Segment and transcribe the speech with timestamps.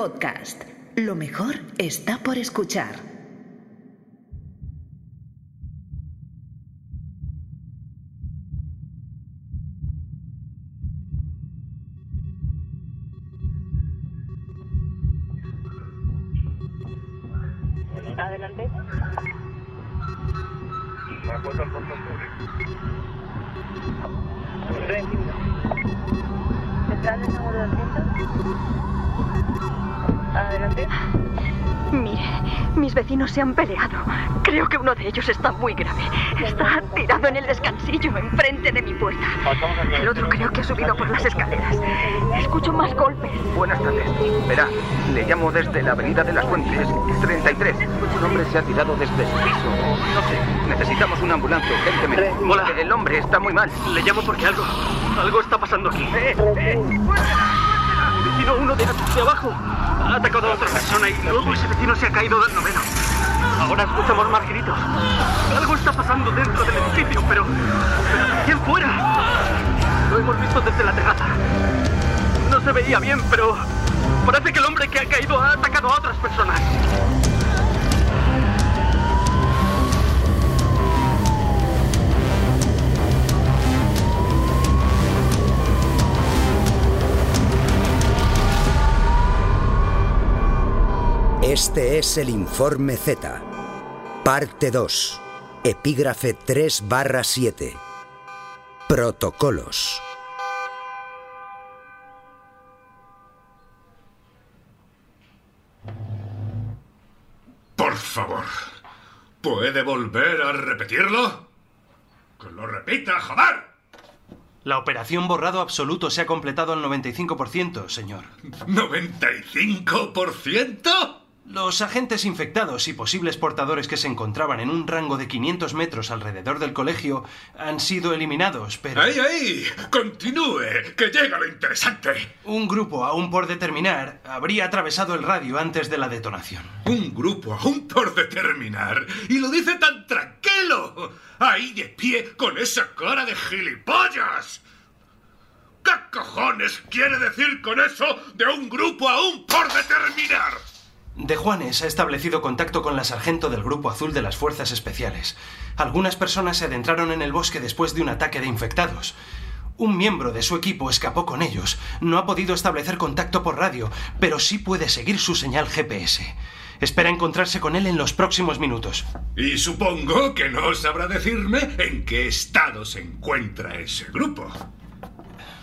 [0.00, 0.62] Podcast.
[0.96, 3.19] Lo mejor está por escuchar.
[32.80, 33.98] Mis vecinos se han peleado.
[34.42, 36.02] Creo que uno de ellos está muy grave.
[36.44, 39.26] Está tirado en el descansillo, enfrente de mi puerta.
[40.00, 41.76] El otro creo que ha subido por las escaleras.
[42.38, 43.30] Escucho más golpes.
[43.54, 44.04] Buenas tardes.
[44.48, 44.66] Verá,
[45.12, 46.88] le llamo desde la Avenida de las Fuentes,
[47.20, 47.76] 33.
[48.16, 49.70] Un hombre se ha tirado desde el piso.
[50.14, 52.32] No sé, necesitamos una ambulancia urgentemente.
[52.48, 52.72] Hola.
[52.78, 53.70] El hombre está muy mal.
[53.92, 54.64] Le llamo porque algo.
[55.20, 56.02] Algo está pasando aquí.
[56.14, 57.59] ¡Eh, eh!
[58.48, 62.10] Uno de, de abajo ha atacado a otra persona y luego ese vecino se ha
[62.10, 62.80] caído del noveno.
[63.60, 64.78] Ahora escuchamos más gritos.
[65.56, 67.46] Algo está pasando dentro del edificio, pero
[68.44, 68.88] ¿Quién fuera?
[70.10, 71.26] Lo hemos visto desde la terraza.
[72.50, 73.56] No se veía bien, pero.
[74.26, 76.60] Parece que el hombre que ha caído ha atacado a otras personas.
[91.50, 93.42] Este es el informe Z,
[94.22, 95.20] parte 2,
[95.64, 97.76] epígrafe 3 barra 7.
[98.88, 100.00] Protocolos.
[107.74, 108.44] Por favor,
[109.40, 111.48] ¿puede volver a repetirlo?
[112.40, 113.68] Que lo repita, joder.
[114.62, 118.22] La operación borrado absoluto se ha completado al 95%, señor.
[118.68, 121.19] ¿95%?
[121.46, 126.10] Los agentes infectados y posibles portadores que se encontraban en un rango de 500 metros
[126.12, 127.24] alrededor del colegio
[127.58, 129.00] han sido eliminados, pero...
[129.00, 129.66] ¡Ahí, ahí!
[129.90, 130.94] ¡Continúe!
[130.96, 132.36] ¡Que llega lo interesante!
[132.44, 136.62] Un grupo aún por determinar habría atravesado el radio antes de la detonación.
[136.84, 139.04] Un grupo aún por determinar.
[139.28, 141.12] Y lo dice tan tranquilo.
[141.40, 144.60] Ahí de pie con esa cara de gilipollas.
[145.82, 148.04] ¿Qué cojones quiere decir con eso
[148.34, 150.52] de un grupo aún por determinar?
[151.22, 155.36] De Juanes ha establecido contacto con la sargento del Grupo Azul de las Fuerzas Especiales.
[155.76, 159.14] Algunas personas se adentraron en el bosque después de un ataque de infectados.
[159.76, 161.78] Un miembro de su equipo escapó con ellos.
[162.00, 166.34] No ha podido establecer contacto por radio, pero sí puede seguir su señal GPS.
[166.80, 169.04] Espera encontrarse con él en los próximos minutos.
[169.36, 174.50] Y supongo que no sabrá decirme en qué estado se encuentra ese grupo.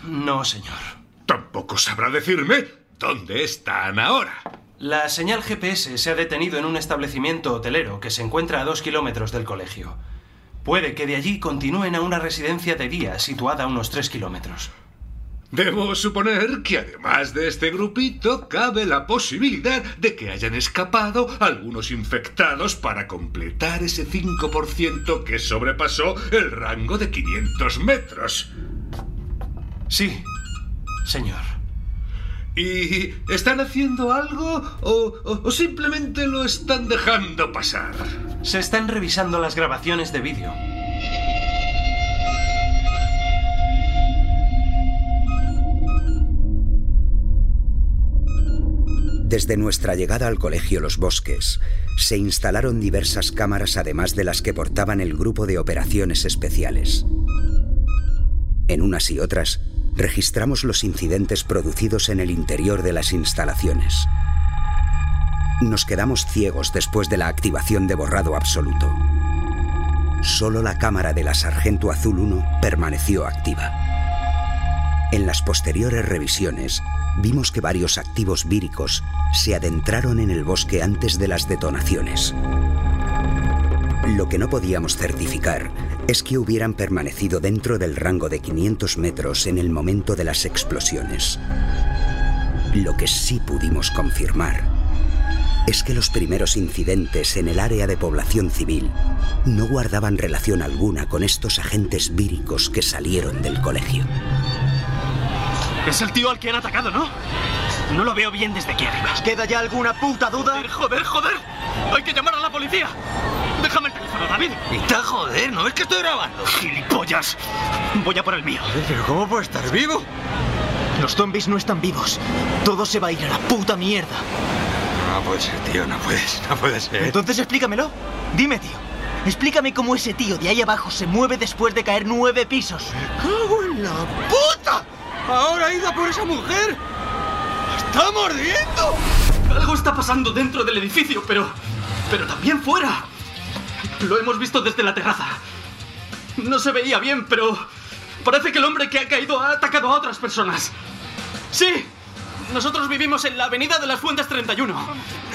[0.04, 0.78] No, señor.
[1.26, 2.64] Tampoco sabrá decirme
[2.96, 4.40] dónde están ahora.
[4.78, 8.80] La señal GPS se ha detenido en un establecimiento hotelero que se encuentra a dos
[8.80, 9.96] kilómetros del colegio.
[10.62, 14.70] Puede que de allí continúen a una residencia de día situada a unos tres kilómetros.
[15.50, 21.90] Debo suponer que además de este grupito cabe la posibilidad de que hayan escapado algunos
[21.90, 28.52] infectados para completar ese 5% que sobrepasó el rango de 500 metros.
[29.88, 30.22] Sí,
[31.04, 31.57] señor.
[32.58, 34.92] ¿Y están haciendo algo o,
[35.24, 37.94] o- o simplemente lo están dejando pasar?
[38.42, 40.52] Se están revisando las grabaciones de vídeo.
[49.24, 51.60] Desde nuestra llegada al colegio Los Bosques,
[51.98, 57.04] se instalaron diversas cámaras además de las que portaban el grupo de operaciones especiales.
[58.68, 59.60] En unas y otras,
[59.94, 64.06] registramos los incidentes producidos en el interior de las instalaciones.
[65.60, 68.94] Nos quedamos ciegos después de la activación de borrado absoluto.
[70.22, 73.72] Solo la cámara de la Sargento Azul 1 permaneció activa.
[75.10, 76.82] En las posteriores revisiones,
[77.20, 79.02] vimos que varios activos víricos
[79.32, 82.34] se adentraron en el bosque antes de las detonaciones.
[84.06, 85.70] Lo que no podíamos certificar
[86.08, 90.46] es que hubieran permanecido dentro del rango de 500 metros en el momento de las
[90.46, 91.38] explosiones.
[92.74, 94.64] Lo que sí pudimos confirmar
[95.66, 98.90] es que los primeros incidentes en el área de población civil
[99.44, 104.06] no guardaban relación alguna con estos agentes víricos que salieron del colegio.
[105.86, 107.06] Es el tío al que han atacado, ¿no?
[107.94, 109.10] No lo veo bien desde aquí arriba.
[109.24, 110.54] ¿Queda ya alguna puta duda?
[110.54, 111.36] Joder, joder, joder.
[111.94, 112.88] Hay que llamar a la policía.
[113.62, 114.50] Déjame el teléfono, David.
[114.72, 116.44] Está joder, ¿no es que estoy grabando?
[116.46, 117.36] Gilipollas.
[118.04, 118.60] Voy a por el mío.
[118.86, 120.02] ¿Pero cómo puede estar vivo?
[121.00, 122.20] Los zombies no están vivos.
[122.64, 124.16] Todo se va a ir a la puta mierda.
[125.12, 127.02] No puede ser, tío, no puedes, no puede ser.
[127.04, 127.90] Entonces explícamelo.
[128.34, 128.76] Dime, tío.
[129.24, 132.92] Explícame cómo ese tío de ahí abajo se mueve después de caer nueve pisos.
[133.20, 133.90] ¡Cago en la
[134.28, 134.84] puta!
[135.28, 136.76] ¡Ahora ha ido a por esa mujer!
[137.90, 138.96] ¡Está mordiendo!
[139.50, 141.50] Algo está pasando dentro del edificio, pero.
[142.10, 143.04] pero también fuera.
[144.00, 145.26] Lo hemos visto desde la terraza.
[146.36, 147.58] No se veía bien, pero.
[148.24, 150.70] Parece que el hombre que ha caído ha atacado a otras personas.
[151.50, 151.86] ¡Sí!
[152.52, 154.74] Nosotros vivimos en la avenida de las Fuentes 31.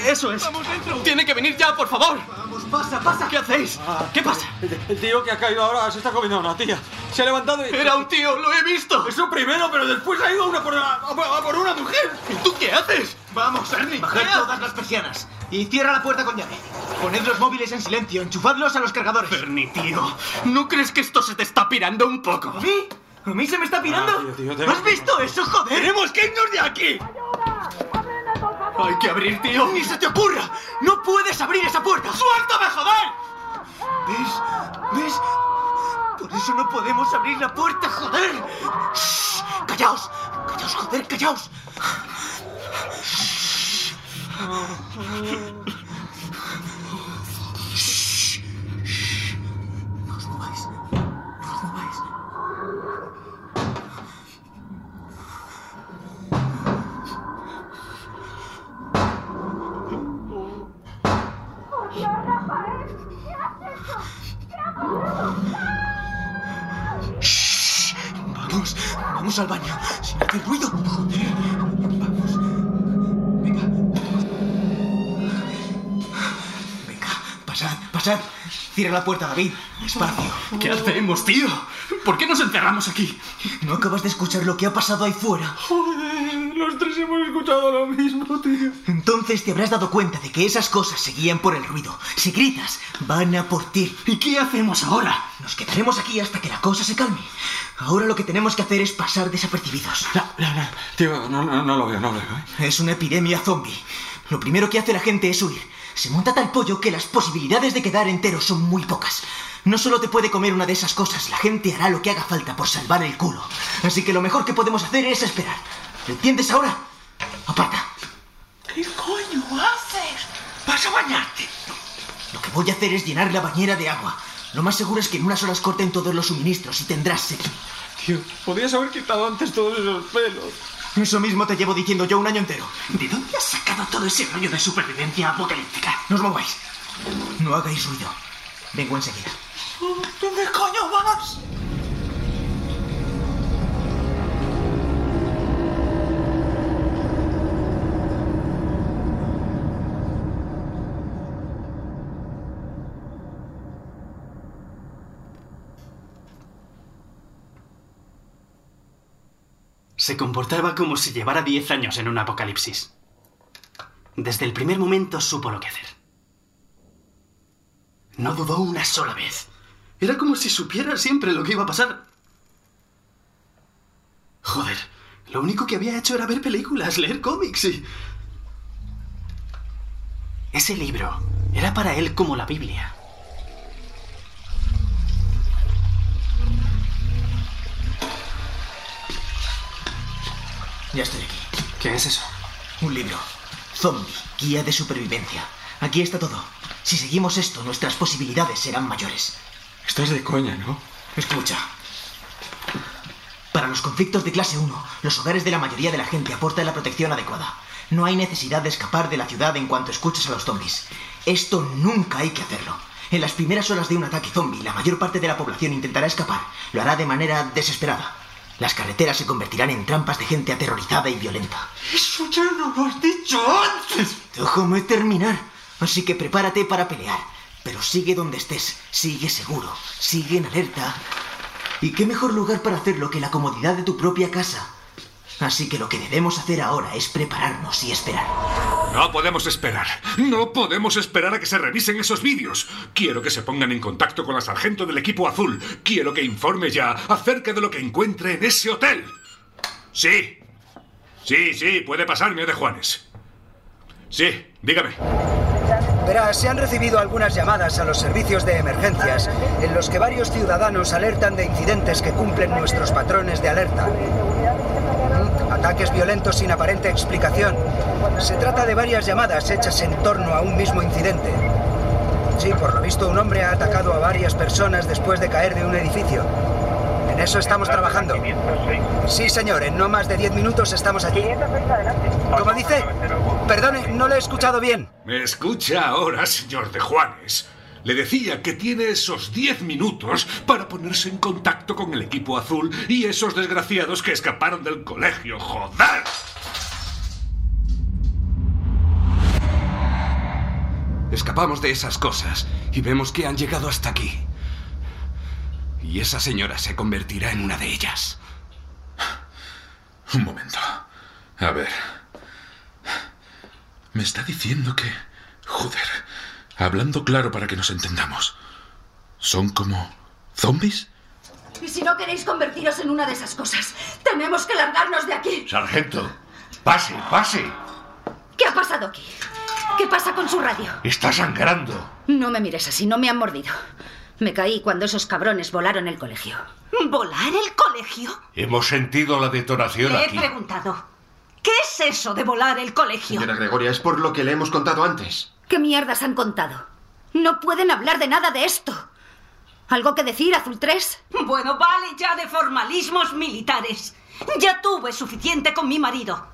[0.06, 0.44] Eso es.
[0.44, 0.96] Vamos dentro.
[0.98, 2.20] Tiene que venir ya, por favor.
[2.54, 3.28] Vamos, pasa, pasa.
[3.28, 3.80] ¿Qué hacéis?
[4.12, 4.46] ¿Qué pasa?
[4.88, 6.78] El, tío que ha caído ahora se está comiendo a una tía.
[7.12, 7.74] Se ha levantado y...
[7.74, 9.06] Era un tío, lo he visto.
[9.08, 12.12] Eso primero, pero después ha ido una por, a, a- a por una mujer.
[12.30, 13.16] ¿Y tú qué haces?
[13.34, 16.56] Vamos, Ernie, Bajad ¿qué todas las persianas y cierra la puerta con llave.
[17.02, 19.30] Poned los móviles en silencio, enchufadlos a los cargadores.
[19.30, 22.50] Bernie, tío, ¿no crees que esto se te está pirando un poco?
[22.50, 22.88] ¿A mí?
[23.26, 24.12] ¿A mí se me está pirando?
[24.12, 25.80] Ah, tío, tío, tengo- ¿Has visto eso, joder?
[25.80, 26.98] ¡Tenemos que irnos de aquí!
[28.76, 29.66] Hay que abrir, tío.
[29.66, 30.50] ¡Ni se te ocurra!
[30.80, 32.10] ¡No puedes abrir esa puerta!
[32.12, 33.12] ¡Suéltame, joder!
[34.08, 34.42] ¿Ves?
[34.92, 35.20] ¿Ves?
[36.18, 38.42] Por eso no podemos abrir la puerta, joder.
[38.94, 40.10] Shh, ¡Callaos!
[40.48, 41.50] ¡Callaos, joder, callaos!
[43.02, 43.94] Shh,
[69.24, 69.78] Vamos, al baño.
[70.02, 70.70] Sin hacer ruido.
[70.70, 72.36] Vamos.
[73.42, 73.62] Venga.
[76.86, 77.08] Venga,
[77.46, 78.20] pasad, pasad.
[78.74, 79.50] Cierra la puerta, David.
[79.80, 80.30] Despacio.
[80.60, 81.46] ¿Qué hacemos, tío?
[82.04, 83.18] ¿Por qué nos encerramos aquí?
[83.62, 85.56] ¿No acabas de escuchar lo que ha pasado ahí fuera?
[85.68, 86.03] Joder,
[87.04, 88.72] hemos escuchado lo mismo, tío.
[88.86, 91.98] Entonces te habrás dado cuenta de que esas cosas seguían por el ruido.
[92.16, 93.96] Si gritas, van a por ti.
[94.06, 95.24] ¿Y qué hacemos ahora?
[95.40, 97.20] Nos quedaremos aquí hasta que la cosa se calme.
[97.78, 100.06] Ahora lo que tenemos que hacer es pasar desapercibidos.
[100.14, 100.68] No, no, no.
[100.96, 102.36] Tío, no, no, no lo veo, no lo veo.
[102.58, 102.66] ¿eh?
[102.66, 103.76] Es una epidemia zombie.
[104.30, 105.62] Lo primero que hace la gente es huir.
[105.94, 109.22] Se monta tal pollo que las posibilidades de quedar entero son muy pocas.
[109.64, 112.22] No solo te puede comer una de esas cosas, la gente hará lo que haga
[112.24, 113.42] falta por salvar el culo.
[113.82, 115.56] Así que lo mejor que podemos hacer es esperar.
[116.06, 116.76] ¿Lo entiendes ahora?
[117.46, 117.86] Aparta.
[118.74, 120.26] ¿Qué coño haces?
[120.66, 121.48] ¿Vas a bañarte?
[122.32, 124.16] Lo que voy a hacer es llenar la bañera de agua.
[124.54, 127.40] Lo más seguro es que en unas horas corten todos los suministros y tendrás sed.
[128.04, 130.52] Tío, podrías haber quitado antes todos esos pelos.
[130.96, 132.66] Eso mismo te llevo diciendo yo un año entero.
[132.88, 135.98] ¿De dónde has sacado todo ese rollo de supervivencia apocalíptica?
[136.08, 136.56] No os mováis.
[137.40, 138.08] No hagáis ruido.
[138.74, 139.30] Vengo enseguida.
[140.20, 141.38] ¿Dónde coño vas?
[160.04, 162.92] Se comportaba como si llevara 10 años en un apocalipsis.
[164.16, 165.86] Desde el primer momento supo lo que hacer.
[168.18, 169.48] No dudó una sola vez.
[169.98, 172.04] Era como si supiera siempre lo que iba a pasar.
[174.42, 174.76] Joder,
[175.30, 177.82] lo único que había hecho era ver películas, leer cómics y...
[180.52, 181.18] Ese libro
[181.54, 182.94] era para él como la Biblia.
[190.94, 191.64] Ya estoy aquí.
[191.80, 192.20] ¿Qué es eso?
[192.80, 193.18] Un libro.
[193.74, 195.44] Zombie, guía de supervivencia.
[195.80, 196.40] Aquí está todo.
[196.84, 199.34] Si seguimos esto, nuestras posibilidades serán mayores.
[199.88, 200.78] Estás de coña, ¿no?
[201.16, 201.58] Escucha.
[203.52, 206.66] Para los conflictos de clase 1, los hogares de la mayoría de la gente aportan
[206.66, 207.54] la protección adecuada.
[207.90, 210.86] No hay necesidad de escapar de la ciudad en cuanto escuches a los zombies.
[211.26, 212.76] Esto nunca hay que hacerlo.
[213.10, 216.06] En las primeras horas de un ataque zombie, la mayor parte de la población intentará
[216.06, 216.40] escapar.
[216.72, 218.23] Lo hará de manera desesperada.
[218.58, 221.68] Las carreteras se convertirán en trampas de gente aterrorizada y violenta.
[221.92, 224.16] Eso ya no lo has dicho antes.
[224.34, 225.38] Déjame terminar.
[225.80, 227.18] Así que prepárate para pelear.
[227.64, 228.76] Pero sigue donde estés.
[228.90, 229.72] Sigue seguro.
[229.98, 230.94] Sigue en alerta.
[231.80, 234.73] ¿Y qué mejor lugar para hacerlo que la comodidad de tu propia casa?
[235.40, 238.26] Así que lo que debemos hacer ahora es prepararnos y esperar.
[238.92, 239.86] No podemos esperar.
[240.16, 242.68] No podemos esperar a que se revisen esos vídeos.
[242.94, 245.60] Quiero que se pongan en contacto con la sargento del equipo azul.
[245.82, 249.04] Quiero que informe ya acerca de lo que encuentre en ese hotel.
[249.92, 250.38] Sí.
[251.24, 253.08] Sí, sí, puede pasarme de Juanes.
[254.10, 254.94] Sí, dígame.
[256.06, 259.30] Verá, se han recibido algunas llamadas a los servicios de emergencias
[259.62, 263.88] en los que varios ciudadanos alertan de incidentes que cumplen nuestros patrones de alerta.
[265.54, 267.54] Ataques violentos sin aparente explicación.
[268.18, 271.32] Se trata de varias llamadas hechas en torno a un mismo incidente.
[272.38, 275.64] Sí, por lo visto un hombre ha atacado a varias personas después de caer de
[275.64, 276.24] un edificio.
[277.12, 278.16] En eso estamos trabajando.
[279.06, 281.24] Sí, señor, en no más de 10 minutos estamos allí.
[282.36, 282.84] ¿Cómo dice?
[283.46, 284.88] Perdone, no le he escuchado bien.
[285.04, 287.46] Me escucha ahora, señor de Juanes.
[287.84, 292.70] Le decía que tiene esos 10 minutos para ponerse en contacto con el equipo azul
[292.88, 295.38] y esos desgraciados que escaparon del colegio.
[295.38, 296.02] ¡Joder!
[301.12, 304.18] Escapamos de esas cosas y vemos que han llegado hasta aquí.
[305.82, 308.18] Y esa señora se convertirá en una de ellas.
[310.14, 310.58] Un momento.
[311.38, 311.68] A ver.
[313.92, 314.90] Me está diciendo que...
[315.46, 316.04] Joder.
[316.56, 318.36] Hablando claro para que nos entendamos.
[319.18, 319.92] ¿Son como...
[320.36, 320.88] zombies?
[321.62, 325.46] Y si no queréis convertiros en una de esas cosas, tenemos que largarnos de aquí.
[325.48, 326.10] Sargento,
[326.62, 327.44] pase, pase.
[328.36, 329.04] ¿Qué ha pasado aquí?
[329.78, 330.70] ¿Qué pasa con su radio?
[330.82, 331.90] Está sangrando.
[332.08, 333.52] No me mires así, no me han mordido.
[334.18, 336.36] Me caí cuando esos cabrones volaron el colegio.
[336.88, 338.20] ¿Volar el colegio?
[338.34, 340.16] Hemos sentido la detonación Le aquí.
[340.16, 340.84] he preguntado.
[341.42, 343.20] ¿Qué es eso de volar el colegio?
[343.20, 345.30] Señora Gregoria, es por lo que le hemos contado antes.
[345.48, 346.66] ¿Qué mierdas han contado?
[347.12, 348.72] No pueden hablar de nada de esto.
[349.68, 351.04] ¿Algo que decir, Azul 3?
[351.26, 353.94] Bueno, vale ya de formalismos militares.
[354.38, 356.26] Ya tuve suficiente con mi marido.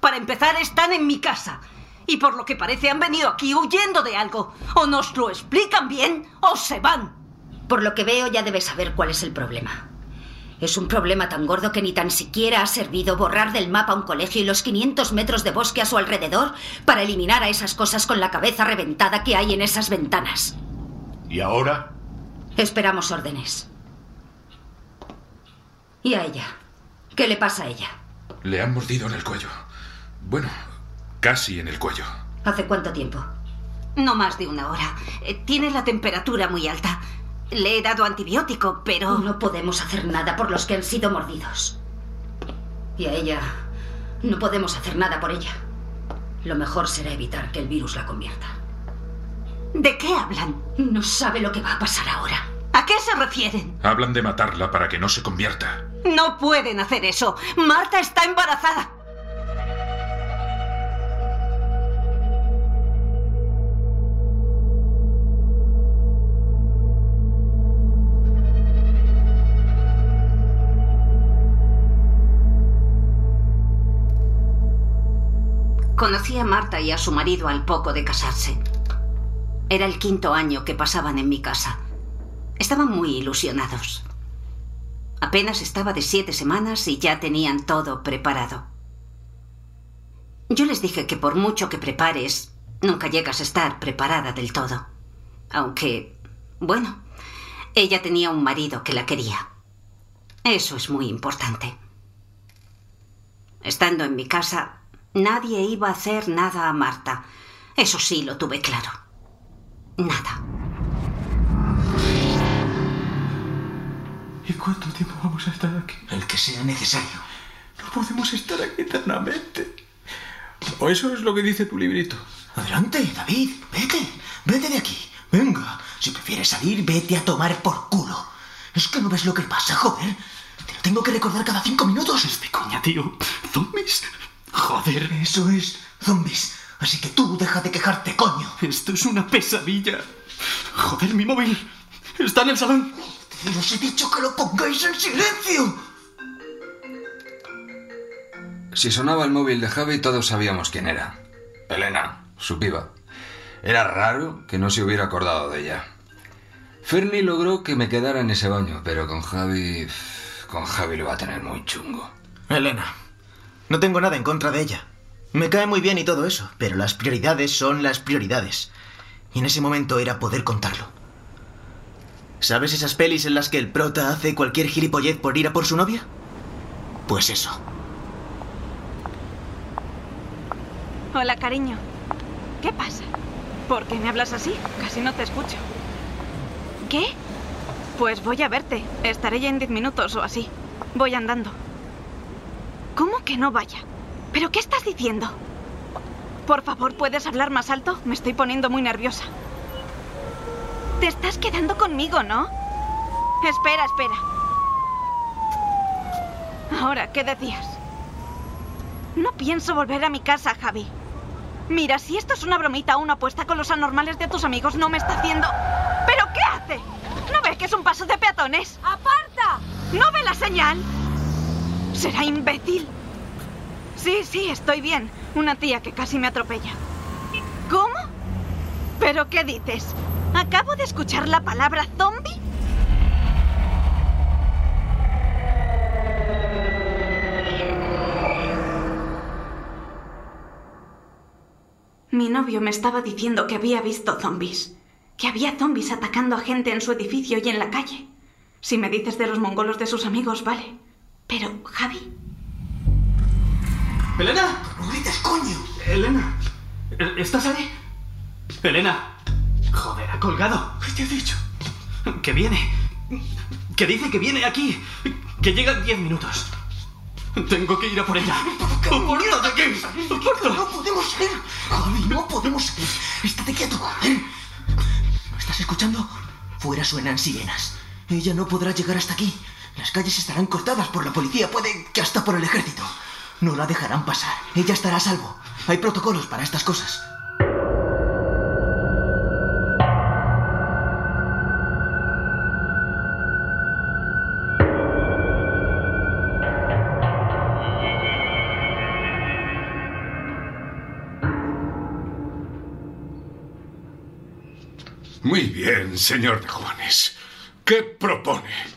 [0.00, 1.60] Para empezar, están en mi casa.
[2.06, 4.54] Y por lo que parece han venido aquí huyendo de algo.
[4.74, 7.14] O nos lo explican bien o se van.
[7.68, 9.88] Por lo que veo ya debes saber cuál es el problema.
[10.64, 14.00] Es un problema tan gordo que ni tan siquiera ha servido borrar del mapa un
[14.00, 16.54] colegio y los 500 metros de bosque a su alrededor
[16.86, 20.56] para eliminar a esas cosas con la cabeza reventada que hay en esas ventanas.
[21.28, 21.92] ¿Y ahora?
[22.56, 23.68] Esperamos órdenes.
[26.02, 26.46] ¿Y a ella?
[27.14, 27.88] ¿Qué le pasa a ella?
[28.42, 29.48] Le han mordido en el cuello.
[30.22, 30.48] Bueno,
[31.20, 32.04] casi en el cuello.
[32.46, 33.22] ¿Hace cuánto tiempo?
[33.96, 34.94] No más de una hora.
[35.20, 37.00] Eh, Tiene la temperatura muy alta.
[37.50, 39.18] Le he dado antibiótico, pero...
[39.18, 41.78] No podemos hacer nada por los que han sido mordidos.
[42.96, 43.40] Y a ella...
[44.22, 45.52] No podemos hacer nada por ella.
[46.44, 48.46] Lo mejor será evitar que el virus la convierta.
[49.74, 50.62] ¿De qué hablan?
[50.78, 52.46] No sabe lo que va a pasar ahora.
[52.72, 53.78] ¿A qué se refieren?
[53.82, 55.84] Hablan de matarla para que no se convierta.
[56.04, 57.36] No pueden hacer eso.
[57.56, 58.90] Marta está embarazada.
[76.04, 78.62] Conocí a Marta y a su marido al poco de casarse.
[79.70, 81.78] Era el quinto año que pasaban en mi casa.
[82.58, 84.04] Estaban muy ilusionados.
[85.22, 88.66] Apenas estaba de siete semanas y ya tenían todo preparado.
[90.50, 94.84] Yo les dije que por mucho que prepares, nunca llegas a estar preparada del todo.
[95.52, 96.18] Aunque,
[96.60, 96.98] bueno,
[97.74, 99.48] ella tenía un marido que la quería.
[100.42, 101.78] Eso es muy importante.
[103.62, 104.83] Estando en mi casa,
[105.14, 107.24] nadie iba a hacer nada a Marta.
[107.76, 108.90] Eso sí lo tuve claro.
[109.96, 110.42] Nada.
[114.46, 115.94] ¿Y cuánto tiempo vamos a estar aquí?
[116.10, 117.20] El que sea necesario.
[117.82, 119.74] No podemos estar aquí eternamente.
[120.78, 122.16] O eso es lo que dice tu librito.
[122.56, 124.06] Adelante, David, vete.
[124.44, 125.10] Vete de aquí.
[125.30, 125.80] Venga.
[125.98, 128.26] Si prefieres salir, vete a tomar por culo.
[128.74, 130.14] Es que no ves lo que pasa, joder.
[130.66, 132.24] Te lo tengo que recordar cada cinco minutos.
[132.24, 133.16] Es de coña, tío.
[133.52, 134.02] ¿Zombies?
[134.54, 135.12] Joder.
[135.20, 136.54] Eso es, zombies.
[136.78, 138.48] Así que tú deja de quejarte, coño.
[138.62, 139.98] Esto es una pesadilla.
[140.76, 141.56] Joder, mi móvil.
[142.18, 142.94] Está en el salón.
[143.58, 145.78] Os he dicho que lo pongáis en silencio.
[148.72, 151.20] Si sonaba el móvil de Javi, todos sabíamos quién era.
[151.68, 152.90] Elena, su piba.
[153.62, 155.84] Era raro que no se hubiera acordado de ella.
[156.82, 159.86] Fernie logró que me quedara en ese baño, pero con Javi...
[160.48, 162.10] Con Javi lo va a tener muy chungo.
[162.48, 162.94] Elena,
[163.74, 164.84] no tengo nada en contra de ella.
[165.32, 168.70] Me cae muy bien y todo eso, pero las prioridades son las prioridades.
[169.34, 170.84] Y en ese momento era poder contarlo.
[172.38, 175.66] ¿Sabes esas pelis en las que el prota hace cualquier gilipollez por ir a por
[175.66, 176.04] su novia?
[177.08, 177.50] Pues eso.
[181.12, 181.76] Hola, cariño.
[182.62, 183.02] ¿Qué pasa?
[183.68, 184.54] ¿Por qué me hablas así?
[184.80, 185.56] Casi no te escucho.
[186.88, 187.06] ¿Qué?
[187.98, 188.84] Pues voy a verte.
[189.02, 190.48] Estaré ya en diez minutos o así.
[190.94, 191.50] Voy andando.
[192.94, 193.78] ¿Cómo que no vaya?
[194.32, 195.28] ¿Pero qué estás diciendo?
[196.46, 197.98] Por favor, ¿puedes hablar más alto?
[198.04, 199.24] Me estoy poniendo muy nerviosa.
[201.00, 202.46] Te estás quedando conmigo, ¿no?
[203.48, 204.14] Espera, espera.
[206.80, 207.66] Ahora, ¿qué decías?
[209.16, 210.86] No pienso volver a mi casa, Javi.
[211.68, 214.76] Mira, si esto es una bromita o una apuesta con los anormales de tus amigos,
[214.76, 215.48] no me está haciendo...
[216.06, 216.80] ¿Pero qué hace?
[217.32, 218.78] ¿No ve que es un paso de peatones?
[218.82, 219.60] ¡Aparta!
[219.92, 220.78] ¿No ve la señal?
[222.04, 222.86] Será imbécil.
[223.96, 225.08] Sí, sí, estoy bien.
[225.34, 226.70] Una tía que casi me atropella.
[227.70, 227.94] ¿Cómo?
[229.00, 229.94] ¿Pero qué dices?
[230.34, 232.38] Acabo de escuchar la palabra zombie.
[242.10, 244.76] Mi novio me estaba diciendo que había visto zombies.
[245.16, 248.06] Que había zombies atacando a gente en su edificio y en la calle.
[248.60, 250.84] Si me dices de los mongolos de sus amigos, vale.
[251.26, 252.12] Pero, Javi.
[254.18, 254.62] ¡Elena!
[254.78, 255.56] ¡No grites, coño!
[255.86, 256.36] ¡Elena!
[257.16, 257.70] ¿Estás ahí?
[258.62, 259.16] ¡Elena!
[259.72, 260.78] Joder, ha colgado.
[260.84, 261.36] ¿Qué te he dicho?
[262.22, 262.70] Que viene.
[263.76, 264.80] Que dice que viene aquí.
[265.42, 266.46] Que llega en diez minutos.
[267.48, 268.36] Tengo que ir a por ella.
[268.82, 269.82] ¿Qué mierda de qué?
[270.08, 271.30] No podemos ir.
[271.68, 272.88] Javi, no podemos ir.
[273.24, 273.80] Estate quieto.
[274.04, 274.22] ¿eh?
[275.32, 276.08] ¿No estás escuchando?
[276.60, 277.74] Fuera suenan sirenas.
[278.08, 279.34] Ella no podrá llegar hasta aquí.
[279.76, 282.82] Las calles estarán cortadas por la policía, puede que hasta por el ejército.
[283.40, 284.34] No la dejarán pasar.
[284.54, 285.36] Ella estará a salvo.
[285.66, 287.02] Hay protocolos para estas cosas.
[305.22, 307.16] Muy bien, señor de Juanes.
[307.64, 308.73] ¿Qué propone?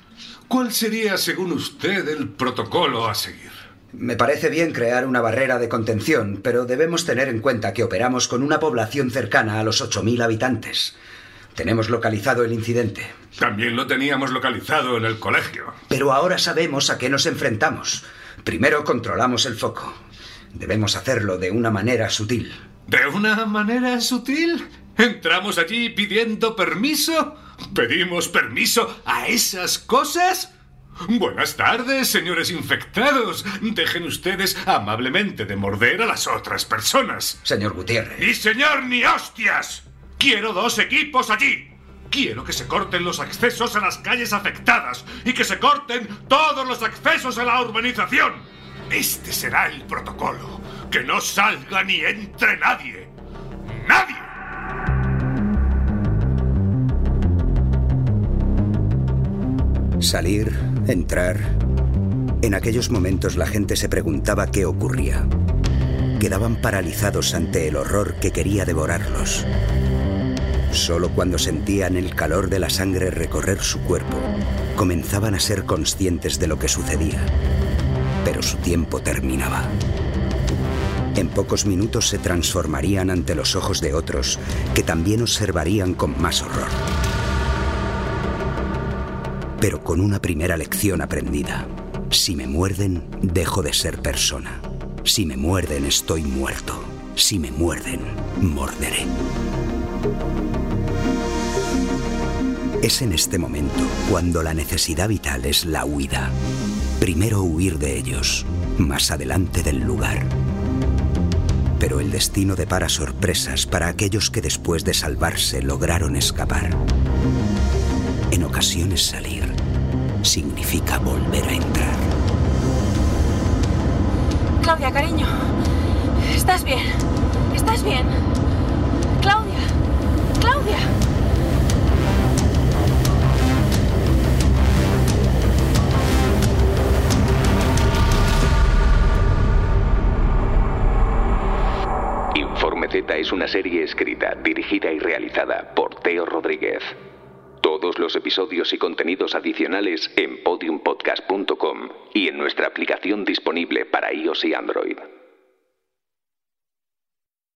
[0.47, 3.51] ¿Cuál sería, según usted, el protocolo a seguir?
[3.91, 8.29] Me parece bien crear una barrera de contención, pero debemos tener en cuenta que operamos
[8.29, 10.95] con una población cercana a los 8.000 habitantes.
[11.53, 13.05] Tenemos localizado el incidente.
[13.37, 15.73] También lo teníamos localizado en el colegio.
[15.89, 18.05] Pero ahora sabemos a qué nos enfrentamos.
[18.43, 19.93] Primero controlamos el foco.
[20.53, 22.53] Debemos hacerlo de una manera sutil.
[22.87, 24.65] ¿De una manera sutil?
[24.97, 27.35] ¿Entramos allí pidiendo permiso?
[27.73, 30.53] ¿Pedimos permiso a esas cosas?
[31.07, 33.45] Buenas tardes, señores infectados.
[33.61, 37.39] Dejen ustedes amablemente de morder a las otras personas.
[37.43, 38.19] Señor Gutiérrez.
[38.19, 39.83] ¡Y señor ni hostias!
[40.17, 41.69] Quiero dos equipos allí.
[42.09, 46.67] Quiero que se corten los accesos a las calles afectadas y que se corten todos
[46.67, 48.33] los accesos a la urbanización.
[48.89, 50.61] Este será el protocolo.
[50.89, 52.93] Que no salga ni entre nadie.
[52.93, 53.16] ¡Nadie!
[60.07, 61.37] Salir, entrar.
[62.41, 65.27] En aquellos momentos la gente se preguntaba qué ocurría.
[66.21, 69.45] Quedaban paralizados ante el horror que quería devorarlos.
[70.71, 74.17] Solo cuando sentían el calor de la sangre recorrer su cuerpo,
[74.77, 77.19] comenzaban a ser conscientes de lo que sucedía.
[78.23, 79.63] Pero su tiempo terminaba.
[81.17, 84.39] En pocos minutos se transformarían ante los ojos de otros
[84.73, 86.96] que también observarían con más horror
[89.59, 91.67] pero con una primera lección aprendida.
[92.09, 94.61] Si me muerden, dejo de ser persona.
[95.03, 96.83] Si me muerden, estoy muerto.
[97.15, 98.01] Si me muerden,
[98.41, 99.05] morderé.
[102.81, 106.29] Es en este momento cuando la necesidad vital es la huida.
[106.99, 108.45] Primero huir de ellos,
[108.77, 110.25] más adelante del lugar.
[111.79, 116.69] Pero el destino depara sorpresas para aquellos que después de salvarse lograron escapar.
[118.31, 119.46] En ocasiones salir
[120.27, 121.95] significa volver a entrar.
[124.61, 125.25] Claudia, cariño.
[126.35, 126.83] ¿Estás bien?
[127.55, 128.05] ¿Estás bien?
[129.21, 129.59] Claudia.
[130.41, 130.77] Claudia.
[142.35, 146.83] Informe Z es una serie escrita, dirigida y realizada por Teo Rodríguez.
[147.67, 154.45] Todos los episodios y contenidos adicionales en podiumpodcast.com y en nuestra aplicación disponible para iOS
[154.45, 154.97] y Android.